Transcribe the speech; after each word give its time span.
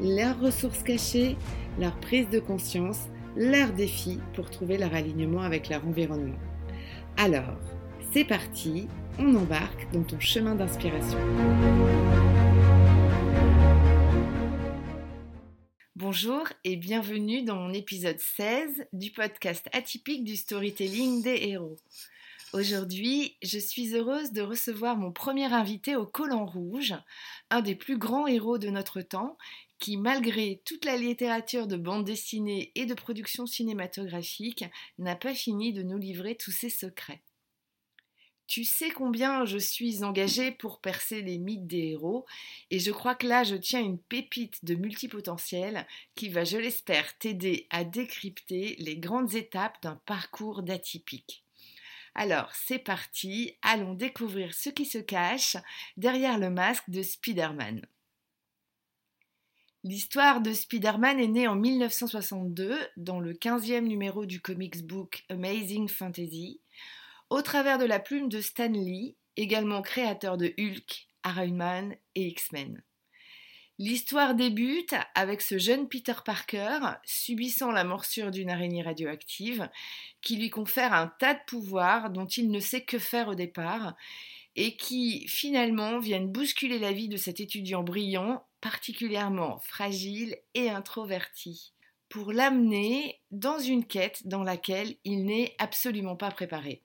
leurs 0.00 0.38
ressources 0.40 0.82
cachées, 0.82 1.36
leur 1.78 1.98
prise 2.00 2.28
de 2.28 2.38
conscience, 2.38 3.08
leurs 3.36 3.72
défis 3.72 4.18
pour 4.34 4.50
trouver 4.50 4.78
leur 4.78 4.94
alignement 4.94 5.42
avec 5.42 5.68
leur 5.68 5.86
environnement. 5.86 6.38
Alors, 7.16 7.58
c'est 8.12 8.24
parti, 8.24 8.88
on 9.18 9.34
embarque 9.34 9.90
dans 9.92 10.02
ton 10.02 10.20
chemin 10.20 10.54
d'inspiration. 10.54 11.18
Bonjour 15.94 16.46
et 16.64 16.76
bienvenue 16.76 17.42
dans 17.42 17.56
mon 17.56 17.72
épisode 17.72 18.18
16 18.18 18.86
du 18.92 19.10
podcast 19.10 19.66
atypique 19.72 20.24
du 20.24 20.36
storytelling 20.36 21.22
des 21.22 21.48
héros. 21.48 21.76
Aujourd'hui, 22.52 23.36
je 23.42 23.58
suis 23.58 23.94
heureuse 23.94 24.30
de 24.30 24.40
recevoir 24.40 24.96
mon 24.96 25.10
premier 25.10 25.52
invité 25.52 25.96
au 25.96 26.06
Collant 26.06 26.46
Rouge, 26.46 26.94
un 27.50 27.60
des 27.60 27.74
plus 27.74 27.98
grands 27.98 28.28
héros 28.28 28.56
de 28.56 28.68
notre 28.68 29.02
temps, 29.02 29.36
qui, 29.80 29.96
malgré 29.96 30.62
toute 30.64 30.84
la 30.84 30.96
littérature 30.96 31.66
de 31.66 31.76
bande 31.76 32.04
dessinée 32.04 32.70
et 32.76 32.86
de 32.86 32.94
production 32.94 33.46
cinématographique, 33.46 34.64
n'a 34.98 35.16
pas 35.16 35.34
fini 35.34 35.72
de 35.72 35.82
nous 35.82 35.98
livrer 35.98 36.36
tous 36.36 36.52
ses 36.52 36.70
secrets. 36.70 37.20
Tu 38.46 38.62
sais 38.62 38.90
combien 38.90 39.44
je 39.44 39.58
suis 39.58 40.04
engagée 40.04 40.52
pour 40.52 40.80
percer 40.80 41.22
les 41.22 41.38
mythes 41.38 41.66
des 41.66 41.88
héros, 41.90 42.26
et 42.70 42.78
je 42.78 42.92
crois 42.92 43.16
que 43.16 43.26
là 43.26 43.42
je 43.42 43.56
tiens 43.56 43.80
une 43.80 43.98
pépite 43.98 44.64
de 44.64 44.76
multipotentiel 44.76 45.84
qui 46.14 46.28
va, 46.28 46.44
je 46.44 46.58
l'espère, 46.58 47.18
t'aider 47.18 47.66
à 47.70 47.82
décrypter 47.82 48.76
les 48.78 48.96
grandes 48.98 49.34
étapes 49.34 49.82
d'un 49.82 50.00
parcours 50.06 50.62
d'atypique. 50.62 51.45
Alors, 52.18 52.50
c'est 52.54 52.78
parti, 52.78 53.58
allons 53.60 53.92
découvrir 53.92 54.54
ce 54.54 54.70
qui 54.70 54.86
se 54.86 54.96
cache 54.96 55.58
derrière 55.98 56.38
le 56.38 56.48
masque 56.48 56.88
de 56.88 57.02
Spider-Man. 57.02 57.86
L'histoire 59.84 60.40
de 60.40 60.54
Spider-Man 60.54 61.20
est 61.20 61.28
née 61.28 61.46
en 61.46 61.56
1962 61.56 62.74
dans 62.96 63.20
le 63.20 63.34
15e 63.34 63.82
numéro 63.82 64.24
du 64.24 64.40
comics 64.40 64.86
book 64.86 65.26
Amazing 65.28 65.88
Fantasy, 65.88 66.62
au 67.28 67.42
travers 67.42 67.76
de 67.76 67.84
la 67.84 68.00
plume 68.00 68.30
de 68.30 68.40
Stan 68.40 68.72
Lee, 68.72 69.18
également 69.36 69.82
créateur 69.82 70.38
de 70.38 70.54
Hulk, 70.58 71.08
Iron 71.26 71.52
Man 71.54 71.96
et 72.14 72.28
X-Men. 72.28 72.82
L'histoire 73.78 74.34
débute 74.34 74.94
avec 75.14 75.42
ce 75.42 75.58
jeune 75.58 75.86
Peter 75.86 76.14
Parker 76.24 76.78
subissant 77.04 77.70
la 77.70 77.84
morsure 77.84 78.30
d'une 78.30 78.48
araignée 78.48 78.82
radioactive 78.82 79.68
qui 80.22 80.36
lui 80.36 80.48
confère 80.48 80.94
un 80.94 81.08
tas 81.18 81.34
de 81.34 81.40
pouvoirs 81.46 82.08
dont 82.08 82.24
il 82.24 82.50
ne 82.50 82.58
sait 82.58 82.84
que 82.84 82.98
faire 82.98 83.28
au 83.28 83.34
départ 83.34 83.94
et 84.56 84.76
qui 84.76 85.28
finalement 85.28 85.98
viennent 85.98 86.32
bousculer 86.32 86.78
la 86.78 86.92
vie 86.92 87.08
de 87.08 87.18
cet 87.18 87.38
étudiant 87.40 87.82
brillant, 87.82 88.46
particulièrement 88.62 89.58
fragile 89.58 90.38
et 90.54 90.70
introverti, 90.70 91.74
pour 92.08 92.32
l'amener 92.32 93.20
dans 93.30 93.58
une 93.58 93.84
quête 93.84 94.26
dans 94.26 94.42
laquelle 94.42 94.96
il 95.04 95.26
n'est 95.26 95.54
absolument 95.58 96.16
pas 96.16 96.30
préparé. 96.30 96.82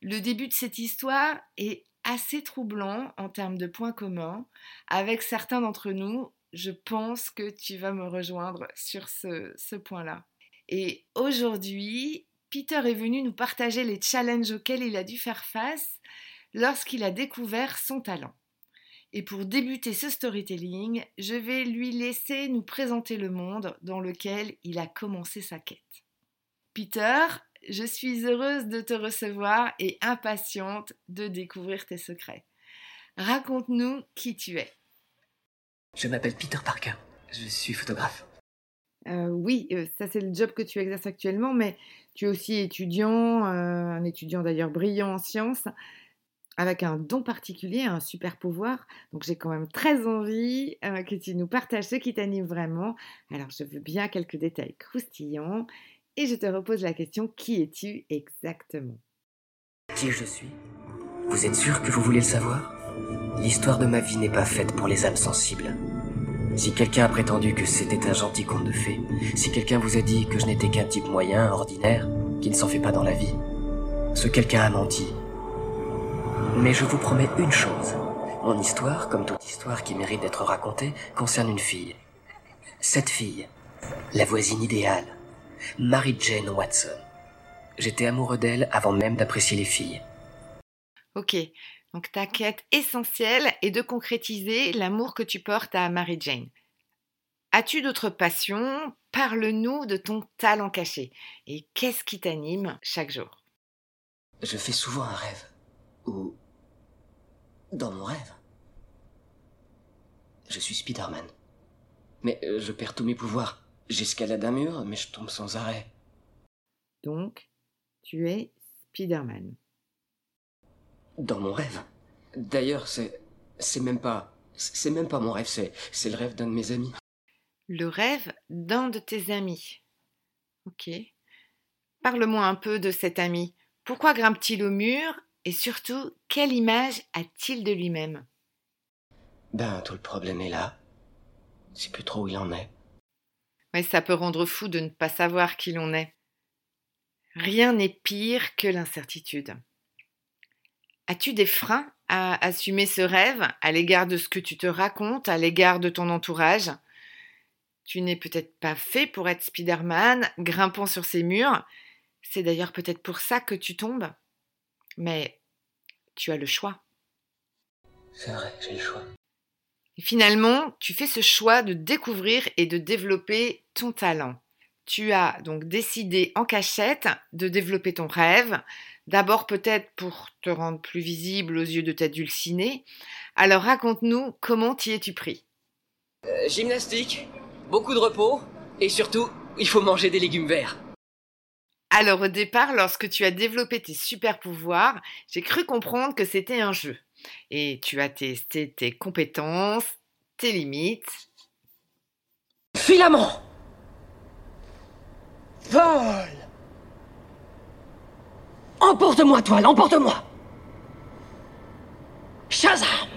Le 0.00 0.20
début 0.20 0.46
de 0.46 0.52
cette 0.52 0.78
histoire 0.78 1.36
est 1.56 1.84
assez 2.10 2.42
troublant 2.42 3.12
en 3.16 3.28
termes 3.28 3.58
de 3.58 3.66
points 3.66 3.92
communs. 3.92 4.46
Avec 4.88 5.22
certains 5.22 5.60
d'entre 5.60 5.92
nous, 5.92 6.32
je 6.52 6.70
pense 6.70 7.30
que 7.30 7.50
tu 7.50 7.76
vas 7.76 7.92
me 7.92 8.08
rejoindre 8.08 8.66
sur 8.74 9.08
ce, 9.08 9.52
ce 9.56 9.76
point-là. 9.76 10.26
Et 10.68 11.06
aujourd'hui, 11.14 12.26
Peter 12.50 12.80
est 12.84 12.94
venu 12.94 13.22
nous 13.22 13.32
partager 13.32 13.84
les 13.84 14.00
challenges 14.00 14.50
auxquels 14.50 14.82
il 14.82 14.96
a 14.96 15.04
dû 15.04 15.18
faire 15.18 15.44
face 15.44 16.00
lorsqu'il 16.52 17.04
a 17.04 17.10
découvert 17.10 17.78
son 17.78 18.00
talent. 18.00 18.34
Et 19.12 19.22
pour 19.22 19.44
débuter 19.44 19.92
ce 19.92 20.08
storytelling, 20.08 21.04
je 21.18 21.34
vais 21.34 21.64
lui 21.64 21.90
laisser 21.90 22.48
nous 22.48 22.62
présenter 22.62 23.16
le 23.16 23.30
monde 23.30 23.76
dans 23.82 24.00
lequel 24.00 24.56
il 24.62 24.78
a 24.78 24.86
commencé 24.86 25.40
sa 25.40 25.58
quête. 25.58 25.78
Peter, 26.74 27.26
je 27.68 27.84
suis 27.84 28.24
heureuse 28.24 28.66
de 28.66 28.80
te 28.80 28.94
recevoir 28.94 29.72
et 29.78 29.98
impatiente 30.00 30.92
de 31.08 31.28
découvrir 31.28 31.86
tes 31.86 31.98
secrets. 31.98 32.44
Raconte-nous 33.16 34.02
qui 34.14 34.36
tu 34.36 34.58
es. 34.58 34.70
Je 35.96 36.08
m'appelle 36.08 36.34
Peter 36.34 36.58
Parker. 36.64 36.92
Je 37.32 37.46
suis 37.48 37.74
photographe. 37.74 38.26
Euh, 39.08 39.28
oui, 39.28 39.66
euh, 39.72 39.86
ça 39.98 40.06
c'est 40.08 40.20
le 40.20 40.32
job 40.32 40.52
que 40.52 40.62
tu 40.62 40.78
exerces 40.78 41.06
actuellement, 41.06 41.54
mais 41.54 41.76
tu 42.14 42.26
es 42.26 42.28
aussi 42.28 42.56
étudiant, 42.56 43.46
euh, 43.46 43.86
un 43.86 44.04
étudiant 44.04 44.42
d'ailleurs 44.42 44.70
brillant 44.70 45.14
en 45.14 45.18
sciences, 45.18 45.64
avec 46.56 46.82
un 46.82 46.96
don 46.98 47.22
particulier, 47.22 47.82
un 47.82 48.00
super 48.00 48.36
pouvoir. 48.36 48.86
Donc 49.12 49.22
j'ai 49.22 49.36
quand 49.36 49.48
même 49.48 49.68
très 49.68 50.06
envie 50.06 50.76
que 50.82 51.14
tu 51.14 51.34
nous 51.34 51.46
partages 51.46 51.88
ce 51.88 51.96
qui 51.96 52.12
t'anime 52.12 52.44
vraiment. 52.44 52.96
Alors 53.32 53.48
je 53.50 53.64
veux 53.64 53.80
bien 53.80 54.08
quelques 54.08 54.36
détails 54.36 54.74
croustillants 54.78 55.66
et 56.16 56.26
je 56.26 56.34
te 56.34 56.46
repose 56.46 56.82
la 56.82 56.92
question, 56.92 57.28
qui 57.28 57.62
es-tu 57.62 58.06
exactement? 58.10 58.98
Qui 59.94 60.10
je 60.10 60.24
suis? 60.24 60.50
Vous 61.28 61.46
êtes 61.46 61.54
sûr 61.54 61.82
que 61.82 61.90
vous 61.90 62.00
voulez 62.00 62.20
le 62.20 62.24
savoir? 62.24 62.72
L'histoire 63.38 63.78
de 63.78 63.86
ma 63.86 64.00
vie 64.00 64.16
n'est 64.16 64.28
pas 64.28 64.44
faite 64.44 64.74
pour 64.74 64.88
les 64.88 65.06
âmes 65.06 65.16
sensibles. 65.16 65.76
Si 66.56 66.72
quelqu'un 66.72 67.04
a 67.04 67.08
prétendu 67.08 67.54
que 67.54 67.64
c'était 67.64 68.08
un 68.08 68.12
gentil 68.12 68.44
conte 68.44 68.64
de 68.64 68.72
fées, 68.72 69.00
si 69.34 69.52
quelqu'un 69.52 69.78
vous 69.78 69.96
a 69.96 70.02
dit 70.02 70.26
que 70.26 70.38
je 70.38 70.46
n'étais 70.46 70.68
qu'un 70.68 70.84
type 70.84 71.06
moyen, 71.06 71.50
ordinaire, 71.52 72.08
qui 72.40 72.50
ne 72.50 72.54
s'en 72.54 72.68
fait 72.68 72.80
pas 72.80 72.92
dans 72.92 73.04
la 73.04 73.12
vie, 73.12 73.34
ce 74.14 74.28
quelqu'un 74.28 74.62
a 74.62 74.70
menti. 74.70 75.06
Mais 76.56 76.74
je 76.74 76.84
vous 76.84 76.98
promets 76.98 77.28
une 77.38 77.52
chose. 77.52 77.94
Mon 78.42 78.58
histoire, 78.58 79.08
comme 79.08 79.24
toute 79.24 79.44
histoire 79.44 79.84
qui 79.84 79.94
mérite 79.94 80.22
d'être 80.22 80.44
racontée, 80.44 80.92
concerne 81.14 81.50
une 81.50 81.58
fille. 81.58 81.94
Cette 82.80 83.10
fille, 83.10 83.46
la 84.14 84.24
voisine 84.24 84.62
idéale, 84.62 85.06
Mary 85.78 86.16
Jane 86.18 86.48
Watson. 86.48 86.98
J'étais 87.78 88.06
amoureux 88.06 88.38
d'elle 88.38 88.68
avant 88.72 88.92
même 88.92 89.16
d'apprécier 89.16 89.56
les 89.56 89.64
filles. 89.64 90.02
Ok, 91.14 91.36
donc 91.92 92.12
ta 92.12 92.26
quête 92.26 92.64
essentielle 92.72 93.52
est 93.62 93.70
de 93.70 93.82
concrétiser 93.82 94.72
l'amour 94.72 95.14
que 95.14 95.22
tu 95.22 95.40
portes 95.40 95.74
à 95.74 95.88
Mary 95.88 96.18
Jane. 96.20 96.48
As-tu 97.52 97.82
d'autres 97.82 98.10
passions? 98.10 98.94
Parle-nous 99.10 99.86
de 99.86 99.96
ton 99.96 100.22
talent 100.36 100.70
caché. 100.70 101.10
Et 101.48 101.66
qu'est-ce 101.74 102.04
qui 102.04 102.20
t'anime 102.20 102.78
chaque 102.80 103.10
jour? 103.10 103.42
Je 104.40 104.56
fais 104.56 104.72
souvent 104.72 105.02
un 105.02 105.14
rêve. 105.14 105.44
Ou... 106.06 106.36
Dans 107.72 107.90
mon 107.90 108.04
rêve. 108.04 108.32
Je 110.48 110.60
suis 110.60 110.76
Spider-Man. 110.76 111.26
Mais 112.22 112.38
euh, 112.44 112.60
je 112.60 112.70
perds 112.70 112.94
tous 112.94 113.04
mes 113.04 113.14
pouvoirs. 113.16 113.59
J'escalade 113.90 114.44
un 114.44 114.52
mur, 114.52 114.84
mais 114.84 114.94
je 114.94 115.10
tombe 115.10 115.28
sans 115.28 115.56
arrêt. 115.56 115.84
Donc, 117.02 117.50
tu 118.02 118.30
es 118.30 118.52
Spider-Man. 118.86 119.56
Dans 121.18 121.40
mon 121.40 121.52
rêve. 121.52 121.82
D'ailleurs, 122.36 122.86
c'est. 122.86 123.20
C'est 123.58 123.80
même 123.80 124.00
pas. 124.00 124.32
C'est 124.54 124.92
même 124.92 125.08
pas 125.08 125.18
mon 125.18 125.32
rêve, 125.32 125.48
c'est. 125.48 125.72
C'est 125.90 126.08
le 126.08 126.16
rêve 126.16 126.36
d'un 126.36 126.46
de 126.46 126.52
mes 126.52 126.70
amis. 126.70 126.92
Le 127.66 127.86
rêve 127.86 128.32
d'un 128.48 128.90
de 128.90 129.00
tes 129.00 129.32
amis. 129.32 129.82
Ok. 130.66 130.88
Parle-moi 132.00 132.46
un 132.46 132.54
peu 132.54 132.78
de 132.78 132.92
cet 132.92 133.18
ami. 133.18 133.56
Pourquoi 133.82 134.14
grimpe-t-il 134.14 134.62
au 134.62 134.70
mur 134.70 135.18
Et 135.44 135.52
surtout, 135.52 136.16
quelle 136.28 136.52
image 136.52 137.02
a-t-il 137.12 137.64
de 137.64 137.72
lui-même? 137.72 138.24
Ben, 139.52 139.80
tout 139.82 139.94
le 139.94 140.00
problème 140.00 140.40
est 140.40 140.48
là. 140.48 140.78
C'est 141.74 141.90
plus 141.90 142.04
trop 142.04 142.22
où 142.22 142.28
il 142.28 142.38
en 142.38 142.52
est. 142.52 142.70
Mais 143.72 143.82
ça 143.82 144.02
peut 144.02 144.14
rendre 144.14 144.46
fou 144.46 144.68
de 144.68 144.80
ne 144.80 144.88
pas 144.88 145.08
savoir 145.08 145.56
qui 145.56 145.72
l'on 145.72 145.94
est. 145.94 146.14
Rien 147.34 147.72
n'est 147.72 148.00
pire 148.02 148.56
que 148.56 148.66
l'incertitude. 148.66 149.54
As-tu 151.06 151.32
des 151.32 151.46
freins 151.46 151.92
à 152.08 152.44
assumer 152.44 152.86
ce 152.86 153.02
rêve 153.02 153.48
à 153.60 153.72
l'égard 153.72 154.06
de 154.06 154.16
ce 154.16 154.28
que 154.28 154.40
tu 154.40 154.56
te 154.56 154.66
racontes, 154.66 155.28
à 155.28 155.38
l'égard 155.38 155.80
de 155.80 155.88
ton 155.88 156.08
entourage? 156.10 156.70
Tu 157.84 158.00
n'es 158.00 158.16
peut-être 158.16 158.58
pas 158.60 158.74
fait 158.74 159.06
pour 159.06 159.28
être 159.28 159.42
Spider-Man, 159.42 160.28
grimpant 160.38 160.86
sur 160.86 161.04
ces 161.04 161.22
murs. 161.22 161.66
C'est 162.22 162.42
d'ailleurs 162.42 162.72
peut-être 162.72 163.02
pour 163.02 163.18
ça 163.18 163.40
que 163.40 163.54
tu 163.54 163.76
tombes. 163.76 164.12
Mais 164.96 165.40
tu 166.14 166.30
as 166.30 166.36
le 166.36 166.46
choix. 166.46 166.82
C'est 168.12 168.32
vrai, 168.32 168.52
j'ai 168.60 168.72
le 168.72 168.78
choix. 168.78 169.02
Finalement, 170.00 170.76
tu 170.80 170.94
fais 170.94 171.06
ce 171.06 171.20
choix 171.20 171.62
de 171.62 171.72
découvrir 171.72 172.48
et 172.56 172.66
de 172.66 172.78
développer 172.78 173.62
ton 173.74 173.92
talent. 173.92 174.40
Tu 174.86 175.12
as 175.12 175.38
donc 175.44 175.64
décidé 175.64 176.32
en 176.34 176.44
cachette 176.44 177.08
de 177.32 177.48
développer 177.48 177.94
ton 177.94 178.06
rêve, 178.06 178.60
d'abord 179.06 179.46
peut-être 179.46 179.90
pour 179.96 180.28
te 180.42 180.50
rendre 180.50 180.80
plus 180.80 181.00
visible 181.00 181.58
aux 181.58 181.62
yeux 181.62 181.82
de 181.82 181.92
ta 181.92 182.08
dulcinée. 182.08 182.84
Alors 183.36 183.62
raconte-nous 183.62 184.32
comment 184.40 184.74
t'y 184.74 184.92
es-tu 184.92 185.12
pris? 185.12 185.44
Euh, 186.26 186.48
Gymnastique, 186.48 187.26
beaucoup 187.70 187.94
de 187.94 187.98
repos, 187.98 188.40
et 188.80 188.88
surtout, 188.88 189.28
il 189.58 189.68
faut 189.68 189.80
manger 189.80 190.10
des 190.10 190.20
légumes 190.20 190.48
verts. 190.48 190.76
Alors 191.90 192.20
au 192.20 192.28
départ, 192.28 192.72
lorsque 192.72 193.08
tu 193.08 193.24
as 193.24 193.30
développé 193.30 193.80
tes 193.80 193.94
super 193.94 194.38
pouvoirs, 194.38 195.00
j'ai 195.28 195.42
cru 195.42 195.64
comprendre 195.64 196.14
que 196.14 196.24
c'était 196.24 196.60
un 196.60 196.72
jeu. 196.72 196.96
Et 197.50 197.80
tu 197.82 198.00
as 198.00 198.08
testé 198.08 198.72
tes 198.72 198.92
compétences, 198.92 199.84
tes 200.36 200.52
limites. 200.52 201.30
Filament. 202.76 203.42
Vol. 205.70 206.28
Emporte-moi, 208.80 209.42
toile, 209.42 209.66
emporte-moi. 209.66 210.24
Shazam. 212.48 213.08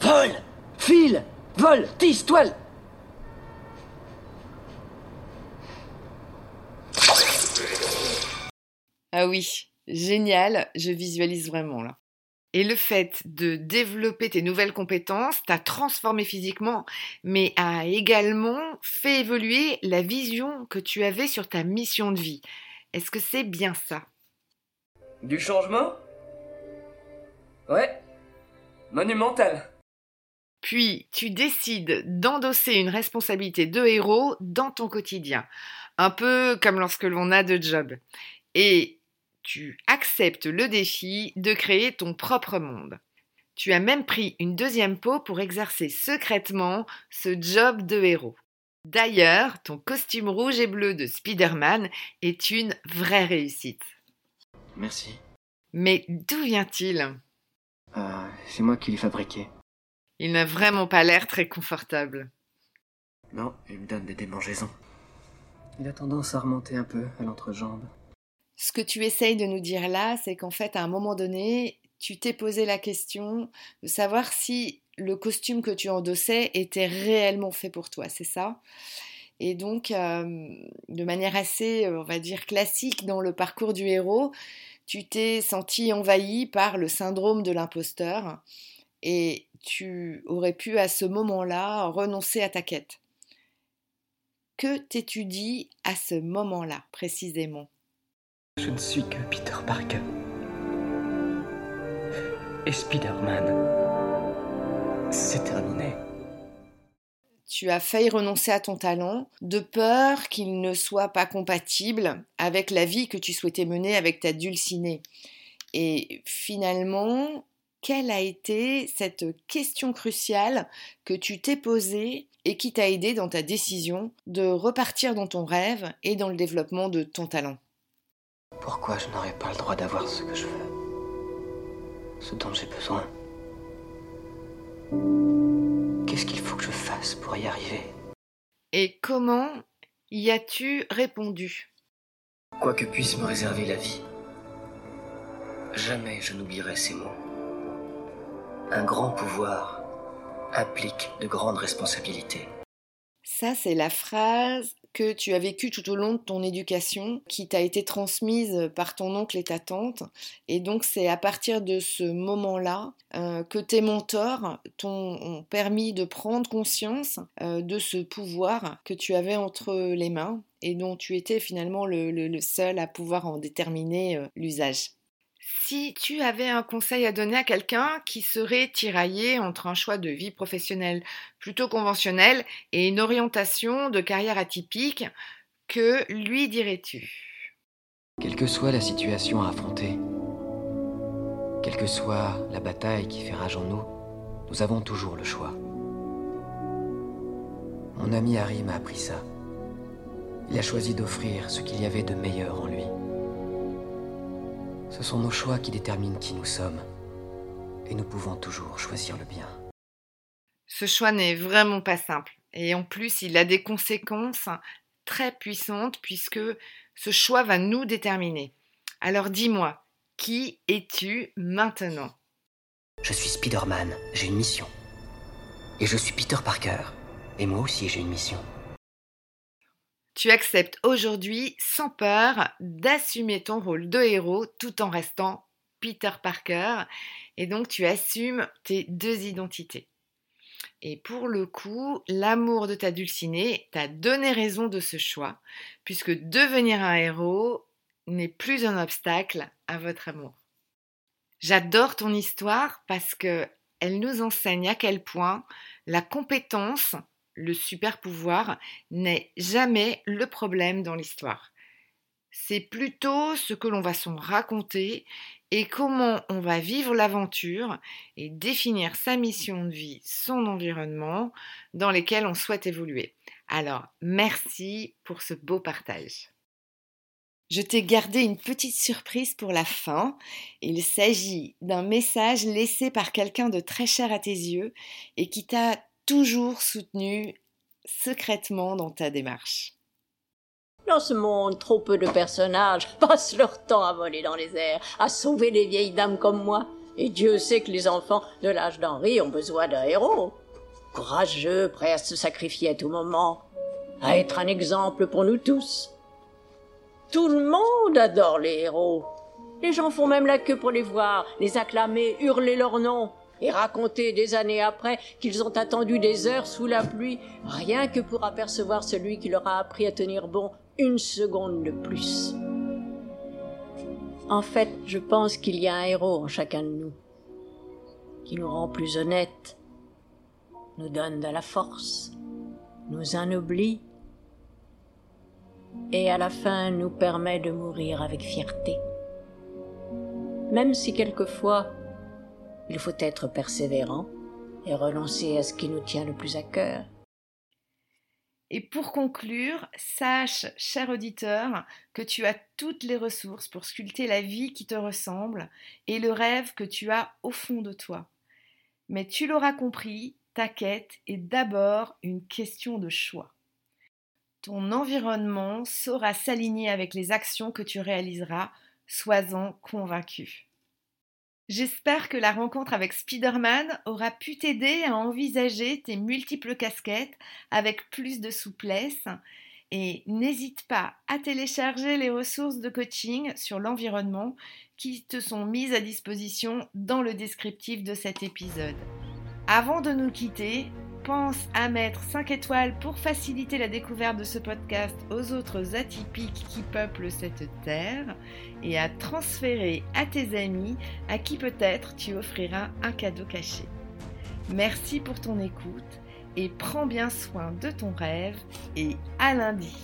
Vol. 0.00 0.30
File 0.78 1.24
Vol. 1.56 1.88
Tisse, 1.98 2.24
toile. 2.24 2.54
Ah 9.10 9.26
oui, 9.26 9.48
génial, 9.86 10.70
je 10.74 10.92
visualise 10.92 11.48
vraiment 11.48 11.82
là. 11.82 11.98
Et 12.54 12.64
le 12.64 12.76
fait 12.76 13.20
de 13.26 13.56
développer 13.56 14.30
tes 14.30 14.42
nouvelles 14.42 14.72
compétences 14.72 15.42
t'a 15.46 15.58
transformé 15.58 16.24
physiquement, 16.24 16.86
mais 17.22 17.52
a 17.56 17.84
également 17.84 18.78
fait 18.82 19.20
évoluer 19.20 19.78
la 19.82 20.00
vision 20.00 20.64
que 20.66 20.78
tu 20.78 21.04
avais 21.04 21.26
sur 21.26 21.48
ta 21.48 21.62
mission 21.62 22.10
de 22.10 22.20
vie. 22.20 22.40
Est-ce 22.94 23.10
que 23.10 23.20
c'est 23.20 23.44
bien 23.44 23.74
ça? 23.74 24.06
Du 25.22 25.38
changement? 25.38 25.92
Ouais. 27.68 28.00
Monumental. 28.92 29.70
Puis 30.62 31.06
tu 31.12 31.30
décides 31.30 32.02
d'endosser 32.18 32.74
une 32.74 32.88
responsabilité 32.88 33.66
de 33.66 33.84
héros 33.84 34.36
dans 34.40 34.70
ton 34.70 34.88
quotidien, 34.88 35.46
un 35.98 36.10
peu 36.10 36.58
comme 36.62 36.80
lorsque 36.80 37.04
l'on 37.04 37.30
a 37.30 37.42
deux 37.42 37.60
jobs. 37.60 37.98
Et 38.54 38.97
tu 39.48 39.78
acceptes 39.86 40.44
le 40.44 40.68
défi 40.68 41.32
de 41.34 41.54
créer 41.54 41.92
ton 41.92 42.12
propre 42.12 42.58
monde. 42.58 42.98
Tu 43.54 43.72
as 43.72 43.80
même 43.80 44.04
pris 44.04 44.36
une 44.38 44.54
deuxième 44.54 45.00
peau 45.00 45.20
pour 45.20 45.40
exercer 45.40 45.88
secrètement 45.88 46.84
ce 47.08 47.34
job 47.40 47.86
de 47.86 47.96
héros. 47.96 48.36
D'ailleurs, 48.84 49.62
ton 49.62 49.78
costume 49.78 50.28
rouge 50.28 50.60
et 50.60 50.66
bleu 50.66 50.94
de 50.94 51.06
Spider-Man 51.06 51.88
est 52.20 52.50
une 52.50 52.74
vraie 52.84 53.24
réussite. 53.24 53.80
Merci. 54.76 55.18
Mais 55.72 56.04
d'où 56.10 56.42
vient-il? 56.42 57.18
Euh, 57.96 58.28
C'est 58.48 58.62
moi 58.62 58.76
qui 58.76 58.90
l'ai 58.90 58.98
fabriqué. 58.98 59.48
Il 60.18 60.32
n'a 60.32 60.44
vraiment 60.44 60.86
pas 60.86 61.04
l'air 61.04 61.26
très 61.26 61.48
confortable. 61.48 62.30
Non, 63.32 63.54
il 63.70 63.78
me 63.78 63.86
donne 63.86 64.04
des 64.04 64.14
démangeaisons. 64.14 64.70
Il 65.80 65.88
a 65.88 65.92
tendance 65.94 66.34
à 66.34 66.40
remonter 66.40 66.76
un 66.76 66.84
peu 66.84 67.06
à 67.18 67.22
l'entrejambe. 67.22 67.88
Ce 68.60 68.72
que 68.72 68.80
tu 68.80 69.04
essayes 69.04 69.36
de 69.36 69.46
nous 69.46 69.60
dire 69.60 69.88
là, 69.88 70.16
c'est 70.16 70.34
qu'en 70.34 70.50
fait, 70.50 70.74
à 70.74 70.82
un 70.82 70.88
moment 70.88 71.14
donné, 71.14 71.78
tu 72.00 72.18
t'es 72.18 72.32
posé 72.32 72.66
la 72.66 72.76
question 72.76 73.48
de 73.84 73.88
savoir 73.88 74.32
si 74.32 74.82
le 74.96 75.14
costume 75.14 75.62
que 75.62 75.70
tu 75.70 75.88
endossais 75.88 76.50
était 76.54 76.88
réellement 76.88 77.52
fait 77.52 77.70
pour 77.70 77.88
toi, 77.88 78.08
c'est 78.08 78.24
ça? 78.24 78.60
Et 79.38 79.54
donc, 79.54 79.92
euh, 79.92 80.48
de 80.88 81.04
manière 81.04 81.36
assez, 81.36 81.86
on 81.86 82.02
va 82.02 82.18
dire, 82.18 82.46
classique 82.46 83.06
dans 83.06 83.20
le 83.20 83.32
parcours 83.32 83.74
du 83.74 83.86
héros, 83.86 84.32
tu 84.86 85.04
t'es 85.04 85.40
senti 85.40 85.92
envahi 85.92 86.46
par 86.46 86.78
le 86.78 86.88
syndrome 86.88 87.44
de 87.44 87.52
l'imposteur 87.52 88.42
et 89.02 89.46
tu 89.64 90.24
aurais 90.26 90.52
pu 90.52 90.78
à 90.78 90.88
ce 90.88 91.04
moment-là 91.04 91.86
renoncer 91.86 92.42
à 92.42 92.48
ta 92.48 92.62
quête. 92.62 92.98
Que 94.56 94.78
t'es-tu 94.78 95.26
dit 95.26 95.70
à 95.84 95.94
ce 95.94 96.16
moment-là 96.16 96.82
précisément? 96.90 97.68
Je 98.58 98.70
ne 98.70 98.76
suis 98.76 99.02
que 99.02 99.18
Peter 99.30 99.54
Parker. 99.66 100.00
Et 102.66 102.72
Spider-Man, 102.72 103.44
c'est 105.12 105.44
terminé. 105.44 105.94
Tu 107.46 107.70
as 107.70 107.80
failli 107.80 108.10
renoncer 108.10 108.50
à 108.50 108.60
ton 108.60 108.76
talent 108.76 109.30
de 109.40 109.60
peur 109.60 110.28
qu'il 110.28 110.60
ne 110.60 110.74
soit 110.74 111.08
pas 111.08 111.24
compatible 111.24 112.24
avec 112.36 112.70
la 112.70 112.84
vie 112.84 113.08
que 113.08 113.16
tu 113.16 113.32
souhaitais 113.32 113.64
mener 113.64 113.96
avec 113.96 114.20
ta 114.20 114.32
dulcinée. 114.32 115.02
Et 115.72 116.22
finalement, 116.24 117.44
quelle 117.80 118.10
a 118.10 118.20
été 118.20 118.88
cette 118.88 119.24
question 119.46 119.92
cruciale 119.92 120.68
que 121.04 121.14
tu 121.14 121.40
t'es 121.40 121.56
posée 121.56 122.26
et 122.44 122.56
qui 122.56 122.72
t'a 122.72 122.88
aidé 122.88 123.14
dans 123.14 123.28
ta 123.28 123.42
décision 123.42 124.10
de 124.26 124.44
repartir 124.44 125.14
dans 125.14 125.26
ton 125.28 125.44
rêve 125.44 125.92
et 126.02 126.16
dans 126.16 126.28
le 126.28 126.36
développement 126.36 126.88
de 126.88 127.04
ton 127.04 127.26
talent? 127.26 127.56
Pourquoi 128.68 128.98
je 128.98 129.08
n'aurais 129.08 129.32
pas 129.32 129.48
le 129.48 129.56
droit 129.56 129.74
d'avoir 129.74 130.06
ce 130.06 130.22
que 130.22 130.34
je 130.34 130.44
veux 130.46 132.20
Ce 132.20 132.34
dont 132.34 132.52
j'ai 132.52 132.66
besoin? 132.66 133.02
Qu'est-ce 136.06 136.26
qu'il 136.26 136.40
faut 136.40 136.54
que 136.54 136.64
je 136.64 136.70
fasse 136.70 137.14
pour 137.14 137.34
y 137.34 137.46
arriver? 137.46 137.80
Et 138.74 138.98
comment 139.00 139.48
y 140.10 140.30
as-tu 140.30 140.84
répondu? 140.90 141.72
Quoi 142.60 142.74
que 142.74 142.84
puisse 142.84 143.16
me 143.16 143.24
réserver 143.24 143.64
la 143.64 143.76
vie, 143.76 144.02
jamais 145.72 146.20
je 146.20 146.34
n'oublierai 146.34 146.76
ces 146.76 146.92
mots. 146.92 147.16
Un 148.70 148.84
grand 148.84 149.12
pouvoir 149.12 149.82
implique 150.52 151.08
de 151.22 151.26
grandes 151.26 151.56
responsabilités. 151.56 152.46
Ça, 153.24 153.54
c'est 153.54 153.74
la 153.74 153.88
phrase 153.88 154.74
que 154.98 155.12
tu 155.12 155.32
as 155.32 155.38
vécue 155.38 155.70
tout 155.70 155.88
au 155.90 155.94
long 155.94 156.14
de 156.14 156.18
ton 156.18 156.42
éducation, 156.42 157.22
qui 157.28 157.46
t'a 157.46 157.60
été 157.60 157.84
transmise 157.84 158.68
par 158.74 158.96
ton 158.96 159.14
oncle 159.14 159.38
et 159.38 159.44
ta 159.44 159.60
tante. 159.60 160.02
Et 160.48 160.58
donc, 160.58 160.82
c'est 160.82 161.06
à 161.06 161.16
partir 161.16 161.62
de 161.62 161.78
ce 161.78 162.02
moment-là 162.02 162.94
euh, 163.14 163.44
que 163.44 163.60
tes 163.60 163.80
mentors 163.80 164.58
t'ont 164.76 165.46
permis 165.50 165.92
de 165.92 166.04
prendre 166.04 166.50
conscience 166.50 167.20
euh, 167.42 167.62
de 167.62 167.78
ce 167.78 167.98
pouvoir 167.98 168.78
que 168.84 168.92
tu 168.92 169.14
avais 169.14 169.36
entre 169.36 169.72
les 169.72 170.10
mains 170.10 170.42
et 170.62 170.74
dont 170.74 170.96
tu 170.96 171.16
étais 171.16 171.38
finalement 171.38 171.86
le, 171.86 172.40
seul 172.40 172.80
à 172.80 172.88
pouvoir 172.88 173.28
en 173.28 173.38
déterminer 173.38 174.16
euh, 174.16 174.26
l'usage. 174.34 174.97
Si 175.40 175.94
tu 175.94 176.20
avais 176.20 176.48
un 176.48 176.62
conseil 176.62 177.06
à 177.06 177.12
donner 177.12 177.36
à 177.36 177.44
quelqu'un 177.44 178.02
qui 178.04 178.22
serait 178.22 178.70
tiraillé 178.72 179.38
entre 179.38 179.66
un 179.66 179.74
choix 179.74 179.96
de 179.96 180.10
vie 180.10 180.30
professionnelle 180.30 181.02
plutôt 181.38 181.68
conventionnel 181.68 182.44
et 182.72 182.88
une 182.88 183.00
orientation 183.00 183.88
de 183.90 184.00
carrière 184.00 184.38
atypique, 184.38 185.04
que 185.68 186.10
lui 186.12 186.48
dirais-tu? 186.48 187.10
Quelle 188.20 188.34
que 188.34 188.48
soit 188.48 188.72
la 188.72 188.80
situation 188.80 189.42
à 189.42 189.50
affronter, 189.50 189.96
quelle 191.62 191.76
que 191.76 191.86
soit 191.86 192.48
la 192.50 192.60
bataille 192.60 193.06
qui 193.06 193.22
fait 193.24 193.34
rage 193.34 193.56
en 193.56 193.64
nous, 193.64 193.84
nous 194.48 194.62
avons 194.62 194.80
toujours 194.80 195.16
le 195.16 195.24
choix. 195.24 195.52
Mon 197.96 198.12
ami 198.12 198.38
Harry 198.38 198.62
m'a 198.62 198.74
appris 198.74 198.96
ça. 198.96 199.22
Il 200.50 200.58
a 200.58 200.62
choisi 200.62 200.94
d'offrir 200.94 201.50
ce 201.50 201.60
qu'il 201.60 201.80
y 201.82 201.86
avait 201.86 202.02
de 202.02 202.14
meilleur 202.14 202.60
en 202.60 202.66
lui. 202.66 202.84
Ce 204.90 205.02
sont 205.02 205.18
nos 205.18 205.30
choix 205.30 205.58
qui 205.58 205.70
déterminent 205.70 206.18
qui 206.18 206.34
nous 206.34 206.44
sommes. 206.44 206.80
Et 207.86 207.94
nous 207.94 208.04
pouvons 208.04 208.36
toujours 208.36 208.78
choisir 208.78 209.16
le 209.16 209.24
bien. 209.24 209.48
Ce 210.66 210.86
choix 210.86 211.12
n'est 211.12 211.34
vraiment 211.34 211.80
pas 211.80 211.96
simple. 211.96 212.38
Et 212.52 212.74
en 212.74 212.84
plus, 212.84 213.22
il 213.22 213.36
a 213.36 213.44
des 213.44 213.62
conséquences 213.62 214.48
très 215.04 215.32
puissantes 215.32 216.00
puisque 216.00 216.40
ce 216.94 217.10
choix 217.10 217.42
va 217.42 217.58
nous 217.58 217.84
déterminer. 217.84 218.54
Alors 219.00 219.30
dis-moi, 219.30 219.84
qui 220.16 220.60
es-tu 220.68 221.32
maintenant? 221.36 222.12
Je 223.02 223.12
suis 223.12 223.28
Spider-Man, 223.28 223.94
j'ai 224.12 224.26
une 224.26 224.36
mission. 224.36 224.66
Et 225.80 225.86
je 225.86 225.96
suis 225.96 226.12
Peter 226.12 226.36
Parker. 226.44 226.78
Et 227.38 227.46
moi 227.46 227.60
aussi 227.60 227.88
j'ai 227.88 228.00
une 228.00 228.08
mission 228.08 228.38
tu 230.18 230.32
acceptes 230.32 230.80
aujourd'hui 230.82 231.54
sans 231.60 231.90
peur 231.90 232.50
d'assumer 232.58 233.40
ton 233.40 233.60
rôle 233.60 233.88
de 233.88 234.00
héros 234.00 234.46
tout 234.46 234.82
en 234.82 234.90
restant 234.90 235.46
Peter 235.78 236.10
Parker 236.20 236.82
et 237.36 237.46
donc 237.46 237.68
tu 237.68 237.86
assumes 237.86 238.48
tes 238.64 238.84
deux 238.88 239.26
identités. 239.26 239.86
Et 240.82 240.96
pour 240.96 241.28
le 241.28 241.46
coup, 241.46 242.02
l'amour 242.08 242.66
de 242.66 242.74
ta 242.74 242.90
dulcinée 242.90 243.68
t'a 243.70 243.86
donné 243.86 244.32
raison 244.32 244.66
de 244.66 244.80
ce 244.80 244.96
choix, 244.98 245.40
puisque 245.84 246.10
devenir 246.10 246.82
un 246.82 246.96
héros 246.96 247.64
n'est 248.08 248.26
plus 248.26 248.66
un 248.66 248.82
obstacle 248.82 249.48
à 249.68 249.78
votre 249.78 250.08
amour. 250.08 250.34
J'adore 251.38 251.94
ton 251.94 252.12
histoire 252.12 252.82
parce 252.88 253.14
que 253.14 253.46
elle 253.78 254.00
nous 254.00 254.20
enseigne 254.20 254.68
à 254.68 254.74
quel 254.74 255.04
point 255.04 255.44
la 255.86 256.02
compétence, 256.02 256.96
le 257.38 257.54
super 257.54 257.98
pouvoir, 257.98 258.58
n'est 258.90 259.32
jamais 259.36 260.02
le 260.06 260.26
problème 260.26 260.82
dans 260.82 260.94
l'histoire. 260.94 261.52
C'est 262.30 262.60
plutôt 262.60 263.36
ce 263.36 263.54
que 263.54 263.68
l'on 263.68 263.80
va 263.80 263.94
s'en 263.94 264.16
raconter 264.16 265.06
et 265.50 265.64
comment 265.64 266.20
on 266.28 266.40
va 266.40 266.58
vivre 266.58 266.94
l'aventure 266.94 267.78
et 268.16 268.28
définir 268.28 268.96
sa 268.96 269.16
mission 269.16 269.64
de 269.64 269.70
vie, 269.70 270.02
son 270.04 270.46
environnement 270.46 271.32
dans 271.72 271.90
lesquels 271.90 272.26
on 272.26 272.34
souhaite 272.34 272.66
évoluer. 272.66 273.14
Alors, 273.48 273.86
merci 274.02 274.94
pour 275.04 275.22
ce 275.22 275.34
beau 275.34 275.58
partage. 275.58 276.30
Je 277.50 277.62
t'ai 277.62 277.82
gardé 277.82 278.20
une 278.20 278.36
petite 278.36 278.76
surprise 278.76 279.32
pour 279.32 279.52
la 279.52 279.64
fin. 279.64 280.18
Il 280.60 280.82
s'agit 280.82 281.56
d'un 281.62 281.82
message 281.82 282.44
laissé 282.44 282.90
par 282.90 283.10
quelqu'un 283.10 283.48
de 283.48 283.60
très 283.60 283.86
cher 283.86 284.12
à 284.12 284.18
tes 284.18 284.30
yeux 284.30 284.74
et 285.16 285.30
qui 285.30 285.46
t'a 285.46 285.82
toujours 286.08 286.62
soutenu 286.62 287.34
secrètement 287.84 288.76
dans 288.76 288.90
ta 288.90 289.10
démarche. 289.10 289.74
Dans 290.88 291.00
ce 291.00 291.12
monde, 291.12 291.58
trop 291.58 291.80
peu 291.80 291.98
de 291.98 292.08
personnages 292.08 292.88
passent 293.00 293.36
leur 293.36 293.64
temps 293.66 293.84
à 293.84 293.92
voler 293.92 294.22
dans 294.22 294.34
les 294.34 294.56
airs, 294.56 294.80
à 294.98 295.10
sauver 295.10 295.50
les 295.50 295.66
vieilles 295.66 295.90
dames 295.90 296.18
comme 296.18 296.42
moi. 296.42 296.66
Et 296.96 297.10
Dieu 297.10 297.38
sait 297.38 297.60
que 297.60 297.70
les 297.70 297.86
enfants 297.86 298.22
de 298.42 298.48
l'âge 298.48 298.80
d'Henri 298.80 299.20
ont 299.20 299.28
besoin 299.28 299.68
d'un 299.68 299.82
héros. 299.82 300.32
Courageux, 300.94 301.68
prêt 301.68 301.92
à 301.92 301.98
se 301.98 302.16
sacrifier 302.16 302.70
à 302.70 302.74
tout 302.74 302.88
moment, 302.88 303.42
à 304.00 304.16
être 304.16 304.38
un 304.38 304.46
exemple 304.46 305.06
pour 305.06 305.24
nous 305.24 305.36
tous. 305.36 305.90
Tout 307.12 307.28
le 307.28 307.44
monde 307.44 307.98
adore 307.98 308.38
les 308.38 308.60
héros. 308.60 309.04
Les 309.62 309.74
gens 309.74 309.90
font 309.90 310.06
même 310.06 310.26
la 310.26 310.38
queue 310.38 310.58
pour 310.58 310.70
les 310.70 310.82
voir, 310.82 311.26
les 311.38 311.58
acclamer, 311.58 312.16
hurler 312.20 312.56
leur 312.56 312.78
nom, 312.78 313.10
et 313.40 313.50
raconter 313.50 314.12
des 314.12 314.34
années 314.34 314.62
après 314.62 314.98
qu'ils 315.20 315.42
ont 315.42 315.56
attendu 315.56 315.98
des 315.98 316.26
heures 316.26 316.46
sous 316.46 316.66
la 316.66 316.82
pluie, 316.82 317.18
rien 317.44 317.88
que 317.88 318.00
pour 318.00 318.24
apercevoir 318.24 318.84
celui 318.84 319.18
qui 319.18 319.28
leur 319.28 319.46
a 319.46 319.58
appris 319.58 319.86
à 319.86 319.92
tenir 319.92 320.28
bon 320.28 320.50
une 320.78 320.98
seconde 320.98 321.64
de 321.64 321.70
plus. 321.70 322.34
En 324.28 324.42
fait, 324.42 324.68
je 324.86 324.98
pense 324.98 325.36
qu'il 325.36 325.56
y 325.56 325.68
a 325.68 325.74
un 325.74 325.84
héros 325.84 326.22
en 326.22 326.28
chacun 326.28 326.62
de 326.62 326.68
nous, 326.68 326.92
qui 328.24 328.36
nous 328.36 328.48
rend 328.48 328.68
plus 328.68 328.96
honnêtes, 328.98 329.56
nous 330.76 330.88
donne 330.88 331.20
de 331.20 331.28
la 331.28 331.42
force, 331.42 332.12
nous 332.90 333.16
anoblit 333.16 333.80
et 335.92 336.10
à 336.10 336.18
la 336.18 336.30
fin 336.30 336.70
nous 336.70 336.90
permet 336.90 337.40
de 337.40 337.50
mourir 337.50 338.02
avec 338.02 338.22
fierté. 338.22 338.76
Même 340.52 340.74
si 340.74 340.92
quelquefois 340.92 341.66
il 342.70 342.78
faut 342.78 342.96
être 342.98 343.32
persévérant 343.32 344.06
et 344.66 344.74
renoncer 344.74 345.38
à 345.38 345.42
ce 345.42 345.54
qui 345.54 345.68
nous 345.68 345.80
tient 345.80 346.04
le 346.04 346.14
plus 346.14 346.36
à 346.36 346.42
cœur. 346.42 346.84
Et 348.50 348.60
pour 348.60 348.92
conclure, 348.92 349.68
sache, 349.76 350.46
cher 350.56 350.88
auditeur, 350.88 351.66
que 351.92 352.00
tu 352.00 352.24
as 352.24 352.36
toutes 352.56 352.82
les 352.82 352.96
ressources 352.96 353.46
pour 353.46 353.66
sculpter 353.66 354.06
la 354.06 354.22
vie 354.22 354.54
qui 354.54 354.66
te 354.66 354.74
ressemble 354.74 355.50
et 355.86 355.98
le 355.98 356.12
rêve 356.12 356.54
que 356.54 356.64
tu 356.64 356.90
as 356.90 357.12
au 357.22 357.30
fond 357.30 357.60
de 357.60 357.74
toi. 357.74 358.08
Mais 358.88 359.06
tu 359.06 359.26
l'auras 359.26 359.52
compris, 359.52 360.16
ta 360.32 360.48
quête 360.48 360.92
est 361.06 361.18
d'abord 361.18 361.98
une 362.02 362.26
question 362.26 362.78
de 362.78 362.88
choix. 362.88 363.34
Ton 364.40 364.72
environnement 364.72 365.64
saura 365.66 366.14
s'aligner 366.14 366.70
avec 366.70 366.94
les 366.94 367.12
actions 367.12 367.52
que 367.52 367.62
tu 367.62 367.80
réaliseras, 367.80 368.50
sois-en 368.86 369.52
convaincu. 369.60 370.47
J'espère 371.48 372.10
que 372.10 372.18
la 372.18 372.32
rencontre 372.32 372.74
avec 372.74 372.92
Spider-Man 372.92 373.80
aura 373.86 374.10
pu 374.10 374.36
t'aider 374.36 374.82
à 374.84 374.94
envisager 374.94 375.80
tes 375.80 375.96
multiples 375.96 376.54
casquettes 376.54 377.16
avec 377.50 377.88
plus 377.90 378.20
de 378.20 378.30
souplesse 378.30 379.06
et 379.70 380.02
n'hésite 380.06 380.66
pas 380.68 380.94
à 381.08 381.18
télécharger 381.18 381.96
les 381.96 382.10
ressources 382.10 382.58
de 382.58 382.68
coaching 382.68 383.32
sur 383.34 383.60
l'environnement 383.60 384.36
qui 384.76 385.04
te 385.04 385.20
sont 385.20 385.46
mises 385.46 385.72
à 385.72 385.80
disposition 385.80 386.68
dans 386.74 387.00
le 387.00 387.14
descriptif 387.14 387.82
de 387.82 387.94
cet 387.94 388.22
épisode. 388.22 388.76
Avant 389.46 389.80
de 389.80 389.92
nous 389.92 390.10
quitter, 390.10 390.66
pense 391.08 391.48
à 391.54 391.70
mettre 391.70 392.02
5 392.02 392.30
étoiles 392.32 392.78
pour 392.80 392.98
faciliter 392.98 393.56
la 393.56 393.68
découverte 393.68 394.18
de 394.18 394.24
ce 394.24 394.38
podcast 394.38 394.94
aux 395.10 395.32
autres 395.32 395.74
atypiques 395.74 396.44
qui 396.50 396.60
peuplent 396.60 397.10
cette 397.10 397.48
terre 397.62 398.14
et 398.62 398.78
à 398.78 398.90
transférer 398.90 399.82
à 399.94 400.04
tes 400.04 400.36
amis 400.38 400.76
à 401.08 401.16
qui 401.16 401.38
peut-être 401.38 401.96
tu 401.96 402.12
offriras 402.12 402.68
un 402.82 402.92
cadeau 402.92 403.24
caché. 403.24 403.64
Merci 404.50 405.00
pour 405.00 405.18
ton 405.18 405.40
écoute 405.40 406.02
et 406.36 406.50
prends 406.50 406.84
bien 406.84 407.08
soin 407.08 407.52
de 407.58 407.70
ton 407.70 407.94
rêve 407.96 408.36
et 408.76 408.94
à 409.18 409.32
lundi. 409.32 409.74